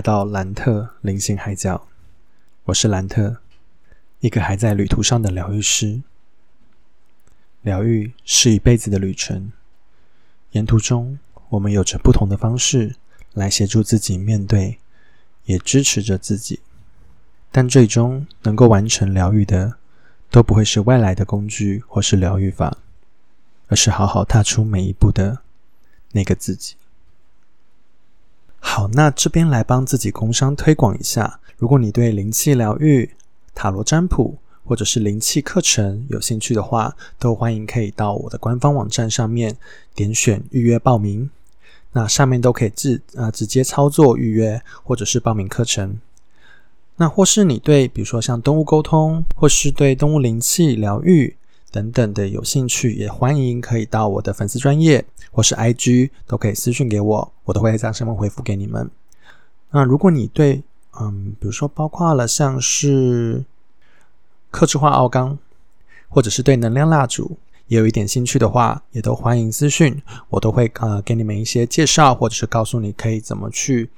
[0.00, 1.86] 来到兰特灵性海角，
[2.64, 3.36] 我是兰特，
[4.20, 6.00] 一个还在旅途上的疗愈师。
[7.60, 9.52] 疗愈是一辈子的旅程，
[10.52, 11.18] 沿途中
[11.50, 12.96] 我们有着不同的方式
[13.34, 14.78] 来协助自己面对，
[15.44, 16.60] 也支持着自己。
[17.52, 19.76] 但最终能够完成疗愈的，
[20.30, 22.78] 都不会是外来的工具或是疗愈法，
[23.68, 25.42] 而是好好踏出每一步的
[26.12, 26.76] 那个自己。
[28.62, 31.40] 好，那这边来帮自己工商推广一下。
[31.56, 33.10] 如果你对灵气疗愈、
[33.54, 39.56] 塔罗占卜或者是灵气课程有兴趣的话，都欢迎可以到我的官方网站上面
[39.94, 41.28] 点选预约报名。
[41.92, 45.98] 那上面都可以自呃直接操作预约或者是报名课程。
[46.96, 51.36] 那或是你对比如说像动物沟通，或是对动物灵气疗愈。
[51.70, 58.90] 等等的有兴趣，也欢迎可以到我的粉丝专业或是 IG 都可以私讯给我，我都会在上面回复给你们。
[59.70, 60.62] 那如果你对
[61.00, 63.44] 嗯，比如说包括了像是
[64.50, 65.38] 克制化奥钢，
[66.08, 73.88] 或者是对能量蜡烛也有一点兴趣的话，也都欢迎私讯，我都会呃给你们一些介绍，或者是告诉你可以怎么去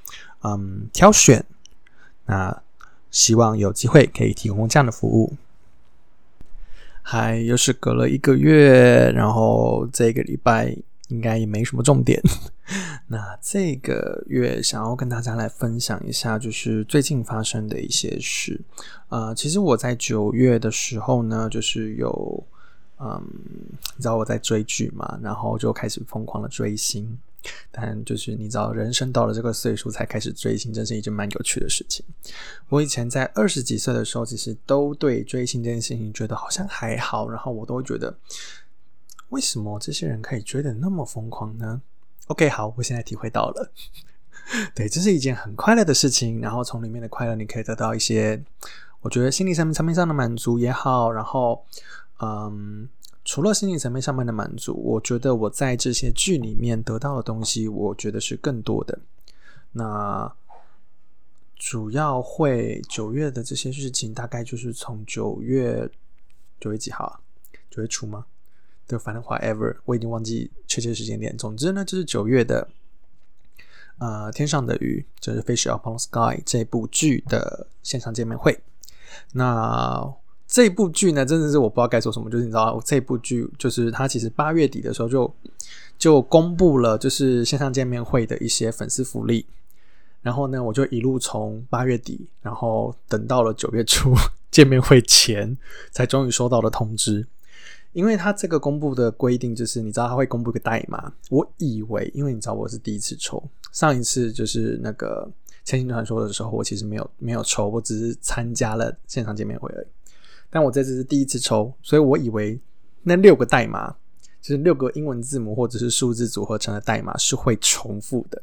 [0.42, 1.42] 嗯挑选。
[2.26, 2.62] 那
[3.10, 5.32] 希望有机会可以提供这样的服务。
[7.02, 10.74] 还又是隔了一个月，然后这个礼拜
[11.08, 12.22] 应该也没什么重点。
[13.08, 18.58] 那这个月想要跟大家来分享一下，就是最近发生的一些事。
[19.08, 22.46] 呃，其实我在九月的时候呢，就是有，
[22.98, 23.22] 嗯，
[23.96, 27.18] 你知道我在追剧嘛，然后就开始疯狂的追星。
[27.70, 32.04] 但就是你知道，人生到了这个岁数才开始追星，真是一件蛮有趣的事情。
[32.68, 38.16] 我以前在二十几岁的时候，其实都对追星这件事情觉得好像还好，然后我都觉得，
[39.30, 41.82] 为什么这些人可以追的那么疯狂呢
[42.28, 43.72] ？OK，好，我现在体会到了，
[44.74, 46.40] 对，这是一件很快乐的事情。
[46.40, 48.42] 然后从里面的快乐，你可以得到一些，
[49.00, 51.64] 我觉得心理上面层面上的满足也好，然后，
[52.20, 52.88] 嗯。
[53.24, 58.98] 除了心理层面上面的满足，我觉得我在这些剧里面得到的东西，我觉得是更多的。
[59.72, 60.32] 那
[61.56, 65.88] 主要会九月的这些事情，大概就是从九月
[66.60, 67.20] 九月几号啊？
[67.70, 68.26] 九月初吗？
[68.88, 71.36] 对，反正 whatever，我已经忘记确切时间点。
[71.36, 72.68] 总之呢，就是九月的
[73.98, 78.58] 呃天上的鱼，就是《Fish Upon Sky》这部剧的线上见面会。
[79.32, 80.12] 那
[80.52, 82.28] 这部剧呢，真的是我不知道该说什么。
[82.28, 85.34] 就是你知道，这部剧就是它其实八月底的时候就
[85.96, 89.46] 就公布了，就是线上见面会的一些粉丝福利。
[90.20, 94.14] 然后呢，我就一路从八月底，然后等到了九月初
[94.50, 95.56] 见面会前，
[95.90, 97.26] 才终于收到了通知。
[97.94, 101.10] 因为他这个公布的规定就是，你知道他会公布一个代码。
[101.30, 103.42] 我以为，因为你知道我是第一次抽，
[103.72, 105.26] 上一次就是那个
[105.64, 109.86] 《千星传说》的时候，我其实没有没有抽，我只是参加了线上见面会而已。
[110.54, 112.60] 但我这次是第一次抽，所以我以为
[113.02, 113.88] 那六个代码
[114.42, 118.42] 就是六个英文字母或者是数字组合成的代码是会重复的，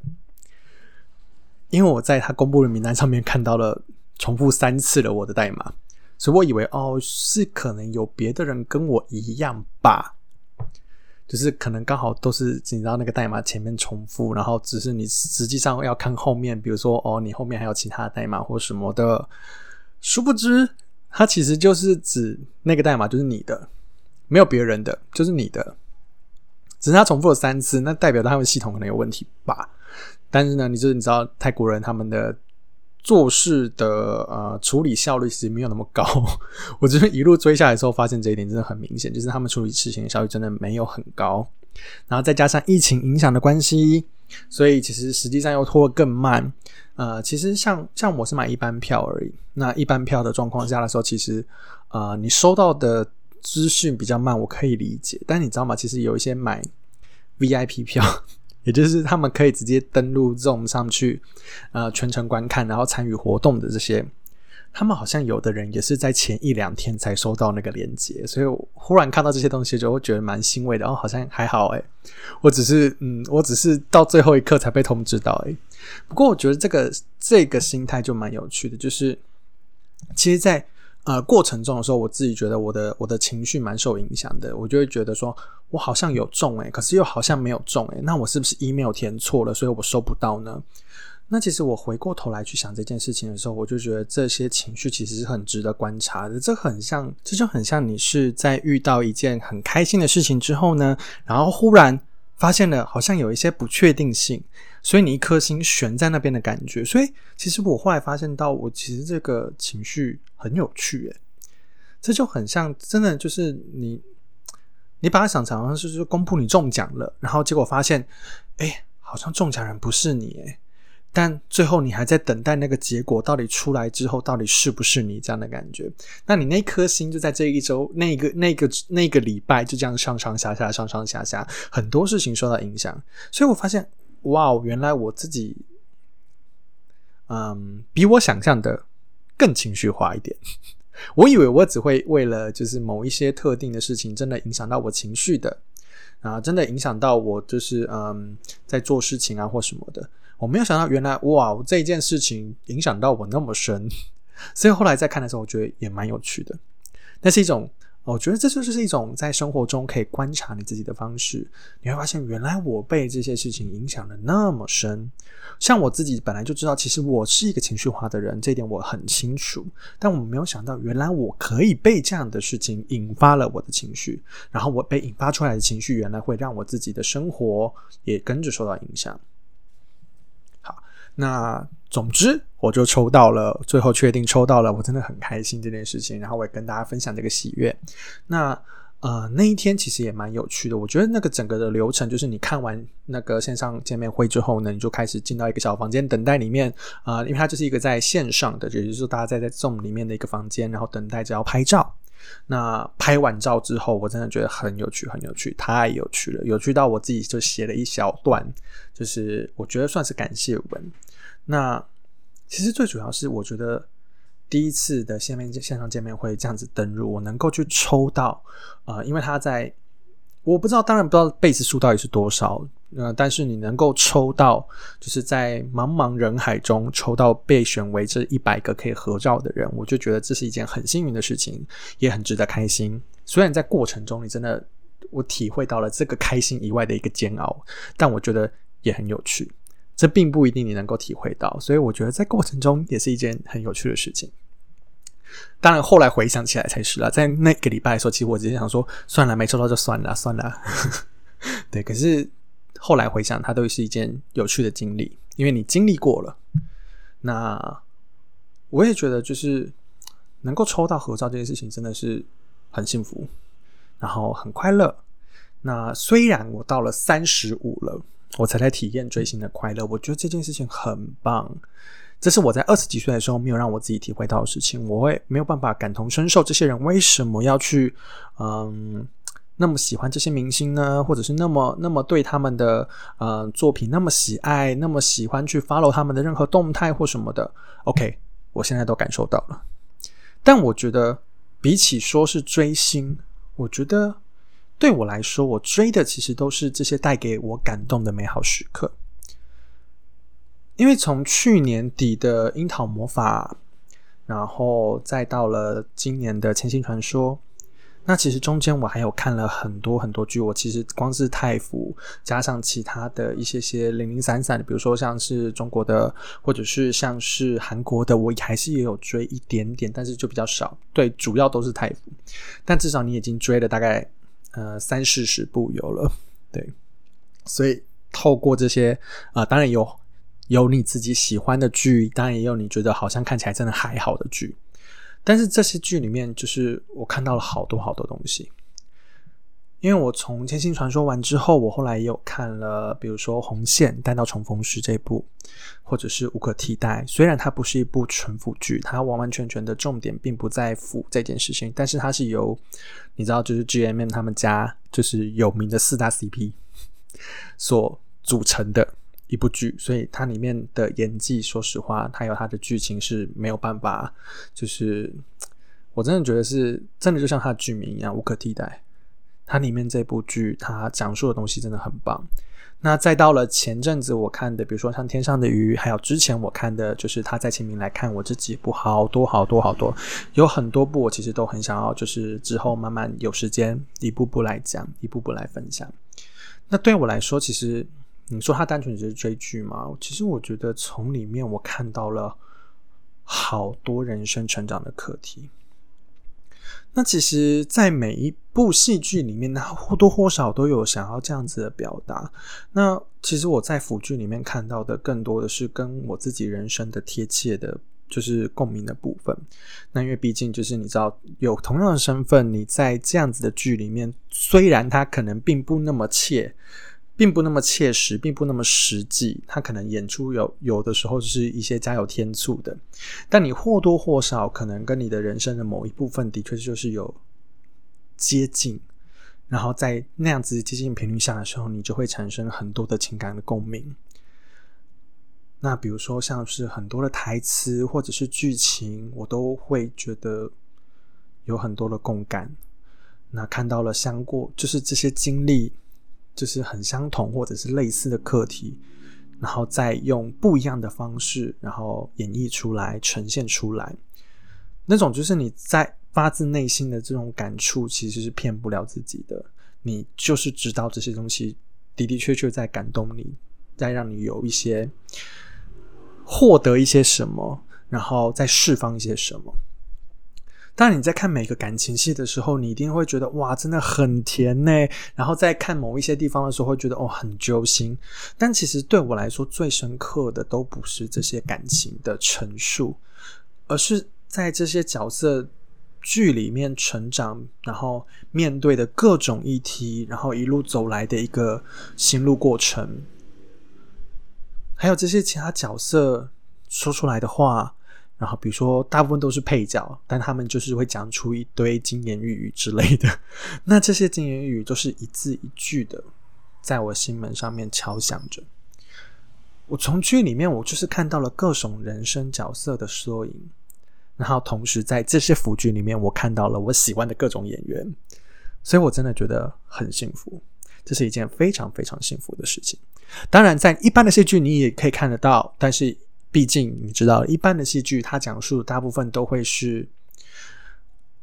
[1.70, 3.80] 因为我在他公布的名单上面看到了
[4.18, 5.72] 重复三次了我的代码，
[6.18, 10.16] 所以我以为哦是可能有别的人跟我一样吧，
[11.28, 19.30] 就是可能刚好都是你知道那个代码前面重复，然后只是你实际上要看后面，比如说哦你后面还有其他代码或什么的，
[20.02, 20.68] 殊不知。
[21.12, 23.68] 它其实就是指那个代码就是你的，
[24.28, 25.76] 没有别人的，就是你的。
[26.80, 29.70] 只是它重复了三次，那代表他们系统可能有问题吧。
[30.30, 32.34] 但是呢，你就是你知道泰国人他们的
[33.04, 33.88] 做事的
[34.30, 36.06] 呃处理效率其实没有那么高。
[36.80, 41.46] 我这边一路追下来之后，发现这一点真的很明显，就是他们处理事情的效率真的没有很高。
[42.08, 44.06] 然后再加上疫情影响的关系，
[44.50, 46.52] 所以其实实际上又拖得更慢。
[46.96, 49.34] 呃，其实像像我是买一般票而已。
[49.54, 51.46] 那一般票的状况下的时候，其实
[51.90, 53.06] 呃，你收到的
[53.42, 55.20] 资讯比较慢，我可以理解。
[55.26, 55.76] 但你知道吗？
[55.76, 56.62] 其实有一些买
[57.40, 58.04] VIP 票，
[58.64, 61.22] 也就是他们可以直接登录 Zoom 上去，
[61.72, 64.06] 呃，全程观看，然后参与活动的这些，
[64.80, 70.88] 他们好像有的人也是在前一两天才收到那个链接，所以我忽然看到这些东西，就会觉得蛮欣慰的。
[70.88, 71.84] 哦，好像还好诶，
[72.40, 75.58] 我只是嗯，我只是到最后一刻才被通知到诶。
[76.08, 76.90] 不过我觉得这个
[77.20, 79.20] 这个心态就蛮有趣的，就是
[80.16, 80.66] 其实，在
[81.04, 85.36] 呃过程中的时候，我自己觉得我的我的情绪蛮受影响的，我就会觉得说
[85.72, 90.64] 我好像有中诶，可是又好像没有中诶，那我是不是 email 填错了，所以我收不到呢？
[91.32, 96.40] 那其实我回过头来去想这件事情的时候，我就觉得这些情绪其实是很值得观察的。
[96.40, 102.00] 这很像，这就很像你是在遇到一件很开心的事情之后呢，然后忽然
[102.36, 104.44] 发现了好像有一些不确定性。
[104.82, 106.84] 所以你一颗心悬在那边的感觉。
[106.84, 111.16] 所以其实我后来发现到，我其实这个情绪很有趣，诶，
[112.02, 114.02] 这就很像真的就是你，
[115.02, 118.08] 你把它想成好像是公布你中奖了，然后结果发现，
[118.58, 120.58] 哎，好像中奖人不是你，诶。
[121.12, 125.92] 但最后你还在等待那个结果到底出来之后，到底是不是你这样的感觉？
[126.26, 133.02] 那你那颗心就在这一周、那个、那个、那个礼拜就这样上上下下、上上下下，很多事情受到影响。
[133.32, 133.90] 所以我发现，
[134.22, 135.58] 哇，原来我自己，
[137.28, 138.86] 嗯，比我想象的
[139.36, 140.36] 更情绪化一点。
[141.16, 145.58] 我以为我只会为了就是某一些特定的事情，真的影响到我情绪的
[146.22, 150.08] 啊，真的影响到我就是嗯，在做事情啊或什么的。
[150.40, 153.88] 我没有想到，原来哇，这件事情影响到我那么深，
[154.56, 156.58] 所以后来再看的时候，我觉得也蛮有趣的。
[157.22, 157.70] 那是一种，
[158.06, 161.46] 我觉得这就是一种在生活中可以观察你自己的方式。
[161.82, 165.12] 你会发现，原来我被这些事情影响的那么深。
[165.60, 169.66] 像我自己本来就知道，其实我是一个情绪化的人，这一点我很清楚。
[170.00, 177.74] 但我没有想到，原来我可以被这样的事情引发了我的情绪，然后我被引发出来的情绪，原来会让我自己的生活
[178.06, 179.20] 也跟着受到影响。
[181.20, 186.18] 那总之，我就抽到了，最后确定抽到了，我真的很开心这件事情。
[186.18, 187.76] 然后我也跟大家分享这个喜悦。
[188.26, 188.58] 那
[189.02, 190.78] 呃，那一天其实也蛮有趣的。
[190.78, 196.74] 我觉得那个整个的流程，就是你看完那个线上见面会之后呢，你就开始进到一个小房间等待里面
[197.04, 201.94] 啊，因为它就是一个在线上的，也就是说大家在在 Zoom 里面的一个房间，然后等待着要拍照。
[202.48, 208.46] 那拍完照之后，我真的觉得很有趣，很有趣，太有趣了，有趣到我自己就写了一小段，
[208.94, 210.92] 就是我觉得算是感谢文。
[211.52, 211.84] 那
[212.48, 213.84] 其实最主要是，我觉得
[214.48, 218.40] 第一次的线面线上见面会这样子登入，我能够去抽到，
[218.86, 219.74] 呃，因为他在
[220.44, 222.64] 我不知道，当然不知道被子数到底是多少，
[222.96, 224.64] 呃，但是你能够抽到，
[225.00, 231.66] 就是在茫茫人海中抽到被选为这一百个可以合照的人，我就觉得这是一件很幸运的事情，
[231.98, 233.02] 也很值得开心。
[233.26, 234.64] 虽然在过程中，你真的
[235.10, 237.66] 我体会到了这个开心以外的一个煎熬，
[237.98, 238.52] 但我觉得
[238.84, 239.52] 也很有趣。
[240.00, 244.32] 这并不一定你能够体会到，所以我觉得在过程中也是一件很有趣的事情。
[245.60, 247.12] 当然，后来回想起来才是了。
[247.12, 250.62] 在那个礼拜的时候，其实我只是想说，算了，没抽到就算了，算了。
[251.70, 252.30] 对，可是
[252.78, 256.38] 后来回想，它都是一件有趣的经历，因为你经历过了。
[257.20, 257.82] 那
[258.70, 259.70] 我也觉得，就是
[260.44, 262.24] 能够抽到合照这件事情，真的是
[262.72, 263.28] 很幸福，
[264.00, 264.96] 然后很快乐。
[265.64, 268.02] 那虽然我到了三十五了。
[268.38, 271.52] 我才在体验追星的快乐，我觉得这件事情很棒。
[272.22, 277.96] 这是我在二十几岁的时候没有让我自己体会到的事情，我会没有办法感同身受这些人为什么要去
[278.38, 279.08] 嗯
[279.56, 281.04] 那么喜欢这些明星呢？
[281.04, 287.50] 或者是那么那么对他们的呃作品那么喜爱，那么喜欢去 follow 他们的任何动态或什么的
[287.86, 288.18] ？OK，
[288.54, 289.62] 我现在都感受到了。
[290.44, 291.18] 但我觉得
[291.62, 293.18] 比起说是追星，
[293.56, 294.16] 我觉得。
[294.80, 298.90] 对我来说，我追的其实都是这些带给我感动的美好时刻。
[300.78, 303.54] 因为从去年底的《樱桃魔法》，
[304.26, 307.36] 然后再到了今年的《千星传说》，
[308.06, 310.40] 那其实中间我还有看了很多很多剧。
[310.40, 311.94] 我其实光是太服，
[312.24, 320.78] 加上其他的一些些零零散散的，比如说像是中国的，或者是像是韩国的，我还是也有追一点点，但是就比较少。
[320.94, 322.10] 对，主要都是太服。
[322.64, 324.10] 但至少你已经追了大概。
[324.60, 326.12] 呃，三四十部有了，
[326.52, 326.70] 对，
[327.46, 329.00] 所以透过这些
[329.32, 329.88] 啊，当然有
[330.50, 334.58] 有你自己喜欢的剧，当然也有你觉得好像看起来真的还好的剧，
[335.24, 338.52] 但是这些剧里面，就是我看到了好多好多东西。
[339.82, 345.26] 因为我从《千星传说》完之后，我后来也有看了，比如说《红线》《待到重逢时》这部，
[345.84, 347.02] 或者是《无可替代》。
[347.08, 352.58] 虽然它不是一部纯腐剧，它完完全全的重点并不在腐这件事情，但是它是由
[353.16, 356.52] 你知道，就是 G M M 他们家就是有名的四大 C P
[357.58, 358.86] 所组成的
[359.28, 364.14] 一部剧，所以它里面的演技，说实话，它有它的剧情是没有办法，
[364.54, 365.14] 就是
[365.94, 368.82] 我真的觉得是真的，就像它的剧名一样，无可替代。
[369.50, 372.24] 它里面这部剧，它讲述的东西真的很棒。
[372.82, 379.94] 那再到了前阵子我看的，比如说像《天上的鱼》，还有之前我看的，就是他在清明来看我这几部，好多好多好多，
[380.36, 385.92] 有很多部我其实都很想要，就是之后慢慢有时间一步步来讲，一步步来分享。
[386.70, 387.86] 那对我来说，其实
[388.28, 389.92] 你说它单纯只是追剧吗？
[390.00, 392.34] 其实我觉得从里面我看到了
[393.24, 395.50] 好多人生成长的课题。
[396.94, 402.32] 那其实，在每一部戏剧里面，它或多或少都有想要这样子的表达。
[402.72, 407.78] 那其实我在腐剧里面看到的，更多的是跟我自己人生的贴切的，
[408.10, 409.38] 就是共鸣的部分。
[409.92, 416.54] 那因为毕竟就是你知道，有同样的身份，你在这样子的剧里面，虽然它可能并不那么切。
[417.20, 419.44] 并不那么切实，并不那么实际。
[419.46, 422.78] 他可能演出有有的时候是一些加有添醋的，
[423.28, 427.14] 但你或多或少可能跟你的人生的某一部分的确就是有
[428.16, 428.80] 接近，
[429.50, 433.94] 然后在那样子接近频率下的时候，你就会产生很多的情感的共鸣。
[435.60, 440.50] 那比如说像是很多的台词或者是剧情，我都会觉得
[441.44, 442.50] 有很多的共感。
[443.30, 445.74] 那看到了相过，就是这些经历。
[446.36, 448.78] 就是很相同或者是类似的课题，
[449.40, 453.96] 然后再用不一样的方式，然后演绎出来、呈现出来，
[454.86, 459.46] 那种就是你在发自内心的这种感触，其实是骗不了自己的。
[459.82, 461.56] 你就是知道这些东西
[461.96, 463.36] 的的确确在感动你，
[463.78, 464.90] 在让你有一些
[466.26, 469.54] 获得一些什么，然后再释放一些什么。
[470.80, 474.72] 当你在看每个感情戏的时候，你一定会觉得哇，真的很甜呢。
[475.14, 477.98] 然后在看某一些地方的时候，会觉得哦，很揪心。
[478.38, 482.96] 但其实对我来说，最深刻的都不是这些感情的陈述，
[483.68, 485.46] 而是在这些角色
[486.02, 491.62] 剧里面成长，然后面对的各种议题，然后一路走来的一个
[491.98, 493.02] 心路过程，
[494.76, 496.30] 还有这些其他角色
[496.70, 497.76] 说出来的话。
[498.20, 503.08] 然后，比如说，大部分都是配角，但他们就是会讲出一堆金言玉语之类的。
[503.64, 506.04] 那这些金言玉语都是一字一句的，
[506.62, 508.44] 在我心门上面敲响着。
[509.68, 513.34] 我从剧里面，我就是看到了各种人生角色的缩影，
[514.18, 517.96] 然后同时在这些腐剧里面，我看到了我喜欢的各种演员，
[518.64, 520.44] 所以我真的觉得很幸福。
[520.84, 522.78] 这是一件非常非常幸福的事情。
[523.30, 525.96] 当然，在一般的戏剧你也可以看得到，但是。
[526.32, 529.88] 毕竟你知道，一般的戏剧它讲述大部分都会是，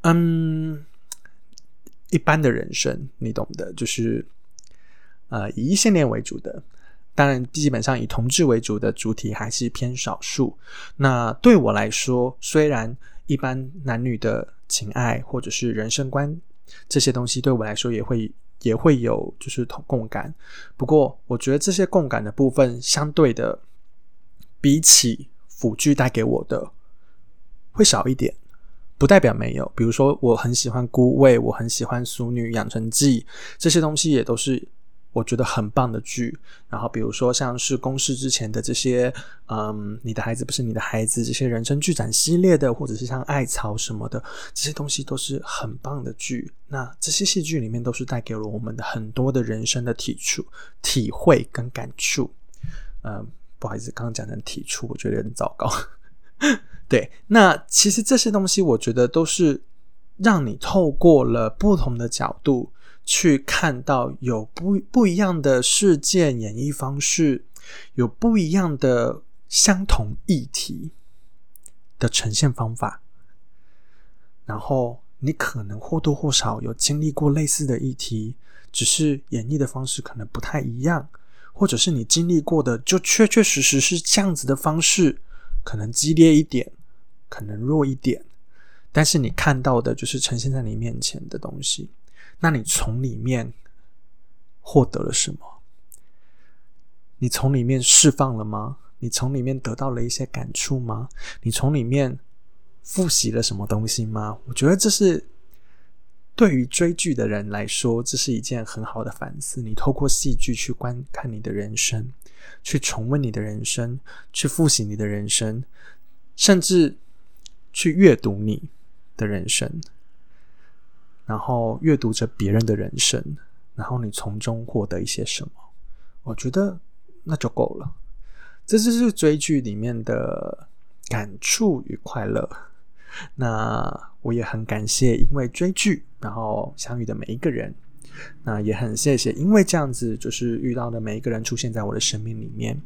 [0.01, 0.85] 嗯，
[2.11, 4.27] 一般的人生，你懂的，就是
[5.29, 6.61] 呃以异性恋为主的。
[7.15, 10.59] 当然，基本上以同志为主的主体还是偏少数。
[10.97, 12.95] 那对我来说，虽然
[13.27, 16.37] 一般男女的情爱或者是人生观
[16.89, 18.31] 这些东西对我来说也会
[18.63, 20.35] 也会有就是同共感，
[20.77, 23.57] 不过我觉得这些共感的部分相对的。
[24.67, 26.69] 比起腐剧带给我的
[27.71, 28.35] 会少一点，
[28.99, 29.73] 不代表没有。
[29.77, 33.21] 比如说，我很喜欢《孤味》，我很喜欢《俗女养成记》，
[33.59, 34.61] 这些东西也都是
[35.13, 36.37] 我觉得很棒的剧。
[36.69, 39.15] 然后，比如说像是公视之前的这些，
[39.47, 44.21] 嗯，你的孩子不是你的孩子，这些人生剧展系列的，或者是像《艾草》什么的，
[44.53, 46.53] 这些东西都是很棒的剧。
[46.67, 50.45] 那这些戏剧里面都是带给了我们的很多的人生的体触、
[50.83, 52.29] 体会跟感触，
[53.05, 53.25] 嗯。
[53.59, 55.71] 不好意思，刚刚讲成体触，我觉得有点糟糕。
[56.89, 59.63] 对，那其实这些东西，我觉得都是
[60.19, 62.73] 让你透过了不同的角度
[63.05, 67.45] 去看到有不不一样的事件演绎方式，
[67.95, 70.93] 有不一样的相同议题
[71.99, 73.01] 的呈现方法。
[74.45, 78.37] 然后你可能或多或少有经历过类似的议题，
[78.71, 81.09] 只是演绎的方式可能不太一样。
[81.59, 85.23] 或者是你经历过的，就确确实实是这样子的方式，
[85.65, 86.71] 可能激烈一点，
[87.31, 88.23] 可能弱一点，
[88.93, 91.89] 但是你看到的就是呈现在你面前的东西。
[92.41, 93.55] 那你从里面
[94.61, 95.39] 获得了什么？
[97.17, 98.77] 你从里面释放了吗？
[98.99, 101.09] 你从里面得到了一些感触吗？
[101.41, 102.19] 你从里面
[102.83, 104.37] 复习了什么东西吗？
[104.45, 105.27] 我觉得这是。
[106.37, 109.62] 对于追剧的人来说，这是一件很好的反思。
[109.62, 112.12] 你透过戏剧去观看你的人生，
[112.62, 113.99] 去重温你的人生，
[114.35, 115.64] 去复习你的人生，
[116.37, 116.95] 甚至
[117.73, 118.69] 去阅读你
[119.16, 119.81] 的人生，
[121.25, 123.38] 然后阅读着别人的人生，
[123.75, 125.50] 然后你从中获得一些什么？
[126.23, 126.78] 我觉得
[127.25, 127.90] 那就够了。
[128.66, 130.69] 这就是追剧里面的
[131.09, 132.47] 感触与快乐。
[133.35, 137.75] 那我也很感谢，因为追剧然后相遇的每一个人。
[138.43, 142.81] 那也很谢谢，因为这样子就是遇到的每一个人出现在我的生命里面。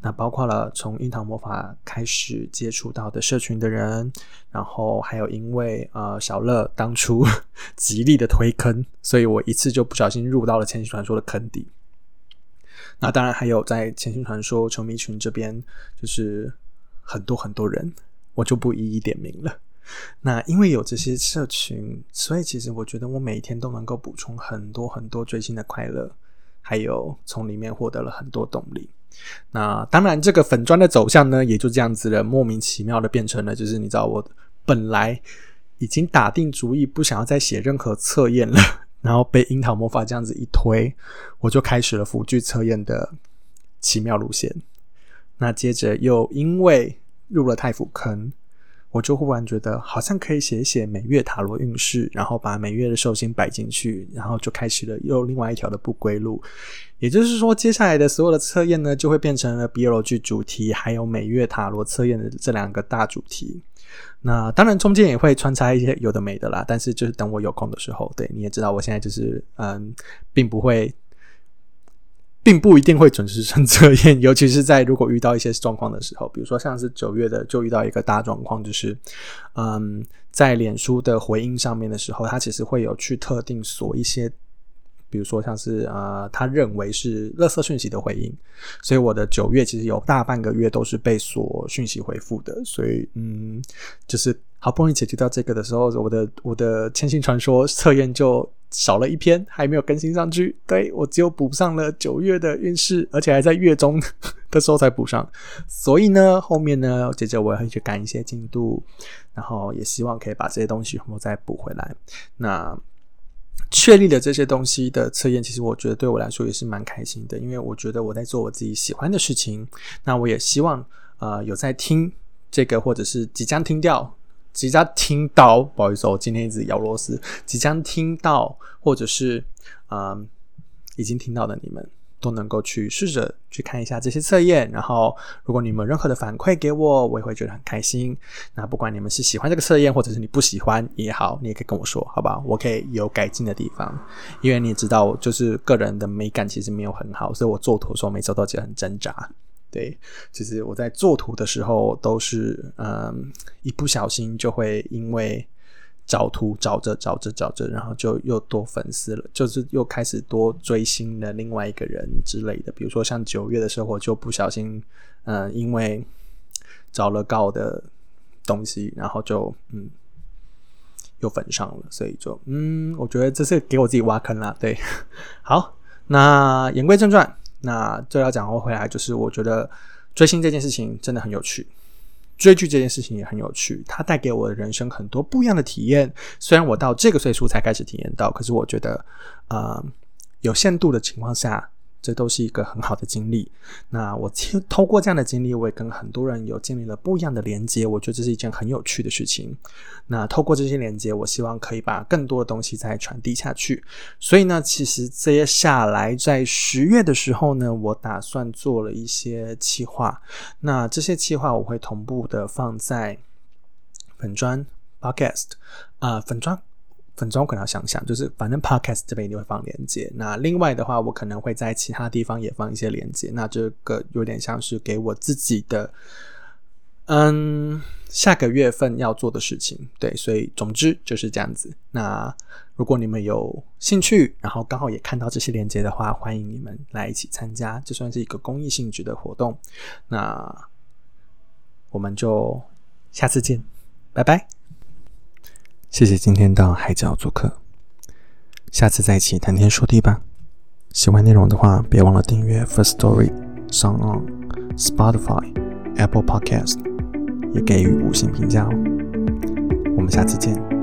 [0.00, 4.12] 那包括了从樱桃魔法开始接触到的社群的人，
[4.50, 7.24] 然后还有因为呃小乐当初
[7.76, 11.66] 极力的推坑，所以我一次就不小心入到了千星传说的坑底。
[12.98, 15.62] 那当然还有在千星传说球迷群这边，
[16.00, 16.52] 就是
[17.00, 17.92] 很多很多人。
[18.36, 19.58] 我就不一一点名了。
[20.20, 26.10] 那因为有这些社群，所以其实我觉得我每一天都能够补充很多很多追星的快乐，
[26.60, 28.88] 还有从里面获得了很多动力。
[29.52, 34.30] 那当然，这个粉砖的走向呢，也就这样子了，莫名其妙的变成了，就是你知道，我
[34.64, 35.20] 本来
[35.78, 38.58] 已经打定主意不想要再写任何测验了，
[39.00, 40.92] 然后被樱桃魔法这样子一推，
[41.38, 43.14] 我就开始了辅具测验的
[43.80, 44.54] 奇妙路线。
[45.38, 48.32] 那接着又因为入了太府坑。
[48.92, 56.42] 我就忽然觉得好像可以写一写每月塔罗运势，然后把每月的寿星摆进去，然后就开始了又另外一条的不归路。
[56.98, 63.60] 也就是说，接下来的所有的测验呢，就会变成了 BL 剧主题，还有每月塔罗测验的这两个大主题。
[64.22, 69.94] 那当然中间也会穿插一些有的没的啦，但是就是等我有空的时候，对你也知道，我现在就是嗯，
[70.32, 70.94] 并不会。
[72.46, 78.96] 并不一定会准时成测验， 尤其是在如果遇到一些状况的时候，比如说像是九月的就遇到一个大状况，就是
[79.54, 80.00] 嗯，
[80.30, 84.30] 在脸书的回应上面的时候，他其实会有去特定锁一些。
[85.08, 88.32] 比如说像是啊，他认为是垃圾讯息的回应，
[88.82, 93.62] 所以我的九月其实有大半个月都是被锁讯息回复的，所以嗯，
[94.06, 103.98] 就是好不容易解决掉这个的时候，我的我的千星传说测验就少了一篇，还没有更新上去，对我只有补上了九月的运势，而且还在月中
[104.50, 105.26] 的时候才补上，
[105.66, 108.82] 所以呢，后面呢，接着我也会去赶一些进度，
[109.32, 111.94] 然后也希望可以把这些东西全部再补回来，
[112.36, 112.78] 那。
[113.68, 119.66] 确立了这些东西的测验，其实我觉得对我来说也是蛮开心的，因为我觉得我在做我自己喜欢的事情。
[120.04, 120.84] 那我也希望，
[121.18, 122.10] 呃，有在听
[122.48, 124.14] 这个，或者是即将听掉、
[124.56, 129.44] 即将听到，不好意思，我今天一直咬螺丝，即将听到，或者是
[129.86, 130.18] 啊，
[130.96, 131.86] 已经听到的你们。
[132.18, 138.16] 都能够去试着去看一下这些测验，然后如果你们任何的反馈给我，我也会觉得很开心。
[138.54, 142.42] 那不管你们是喜欢这个测验，或者是你不喜欢也好，你也可以跟我说，好吧？
[142.44, 143.96] 我可以有改进的地方，
[144.40, 149.14] 因为你也知道，就是个人的美感其实没有很好，所以我做图的时候每次都觉得很挣扎。
[149.76, 149.98] 对，
[150.32, 153.30] 其实我在做图的时候都是，嗯，
[153.62, 155.46] 一不小心就会因为。
[156.08, 162.70] 找图找着找着找着，然后就又多粉丝了，就是又开始多追星的另外一个人之类的。
[162.76, 164.80] 比如说像九月的时候，我就不小心，
[165.24, 166.06] 嗯，因为
[166.92, 167.82] 找了高的
[168.44, 169.90] 东西，然后就嗯
[171.18, 174.56] 又粉上了，所以就嗯，我觉得这是给我自己挖坑了。
[174.60, 174.78] 对，
[175.42, 177.36] 好，那言归正传，
[177.66, 179.68] 那这要讲回来，就是我觉得
[180.14, 181.66] 追星这件事情真的很有趣。
[182.38, 186.10] 追剧这件事情也很有趣，它带给我的人生很多不一样的体验。
[186.38, 189.04] 虽然我到这个岁数才开始体验到，可是我觉得，
[189.48, 189.84] 呃，
[190.42, 191.68] 有限度的情况下。
[192.06, 193.50] 这都是一个很好的经历。
[193.90, 194.30] 那我
[194.68, 197.84] 透过这样的经历，我也跟很多人有建立了不一样的连接。
[197.84, 199.52] 我觉得这是一件很有趣的事情。
[200.06, 203.82] 那透过这些连接，我希望可以把更多的东西再传递下去。
[204.20, 210.22] 所以呢，其实接下来在十月的时候呢，我打算做了一些企划。
[210.60, 213.18] 那这些企划我会同步的放在
[214.16, 214.64] 粉砖
[215.00, 215.54] Podcast
[215.98, 216.56] 啊，粉砖。
[217.16, 220.10] 粉妆可能要想想，就是反正 podcast 这边一定会放链接。
[220.14, 223.30] 那另外的话，我可能会在其他地方也放一些链接。
[223.32, 225.90] 那这个有点像是给我自己的，
[227.06, 229.88] 嗯，下个月份要做的事情。
[229.98, 231.74] 对，所以总之就是这样子。
[231.90, 232.34] 那
[232.74, 239.56] 如果你们有兴趣，然后刚好也看到这些链接的话，欢迎你们来一起参加，这算是一个公益性质的活动。
[240.08, 240.68] 那
[241.88, 242.60] 我们就
[243.10, 243.64] 下次见，
[244.12, 244.55] 拜拜。
[245.96, 247.56] 谢谢今天到海角做客，
[248.70, 250.20] 下次再一起谈天说地吧。
[250.92, 253.32] 喜欢内容的话，别忘了订阅 First Story
[253.72, 255.54] 上 on Spotify、
[255.96, 256.76] Apple Podcast，
[257.54, 258.70] 也给予五星评价哦。
[259.96, 260.75] 我们下次见。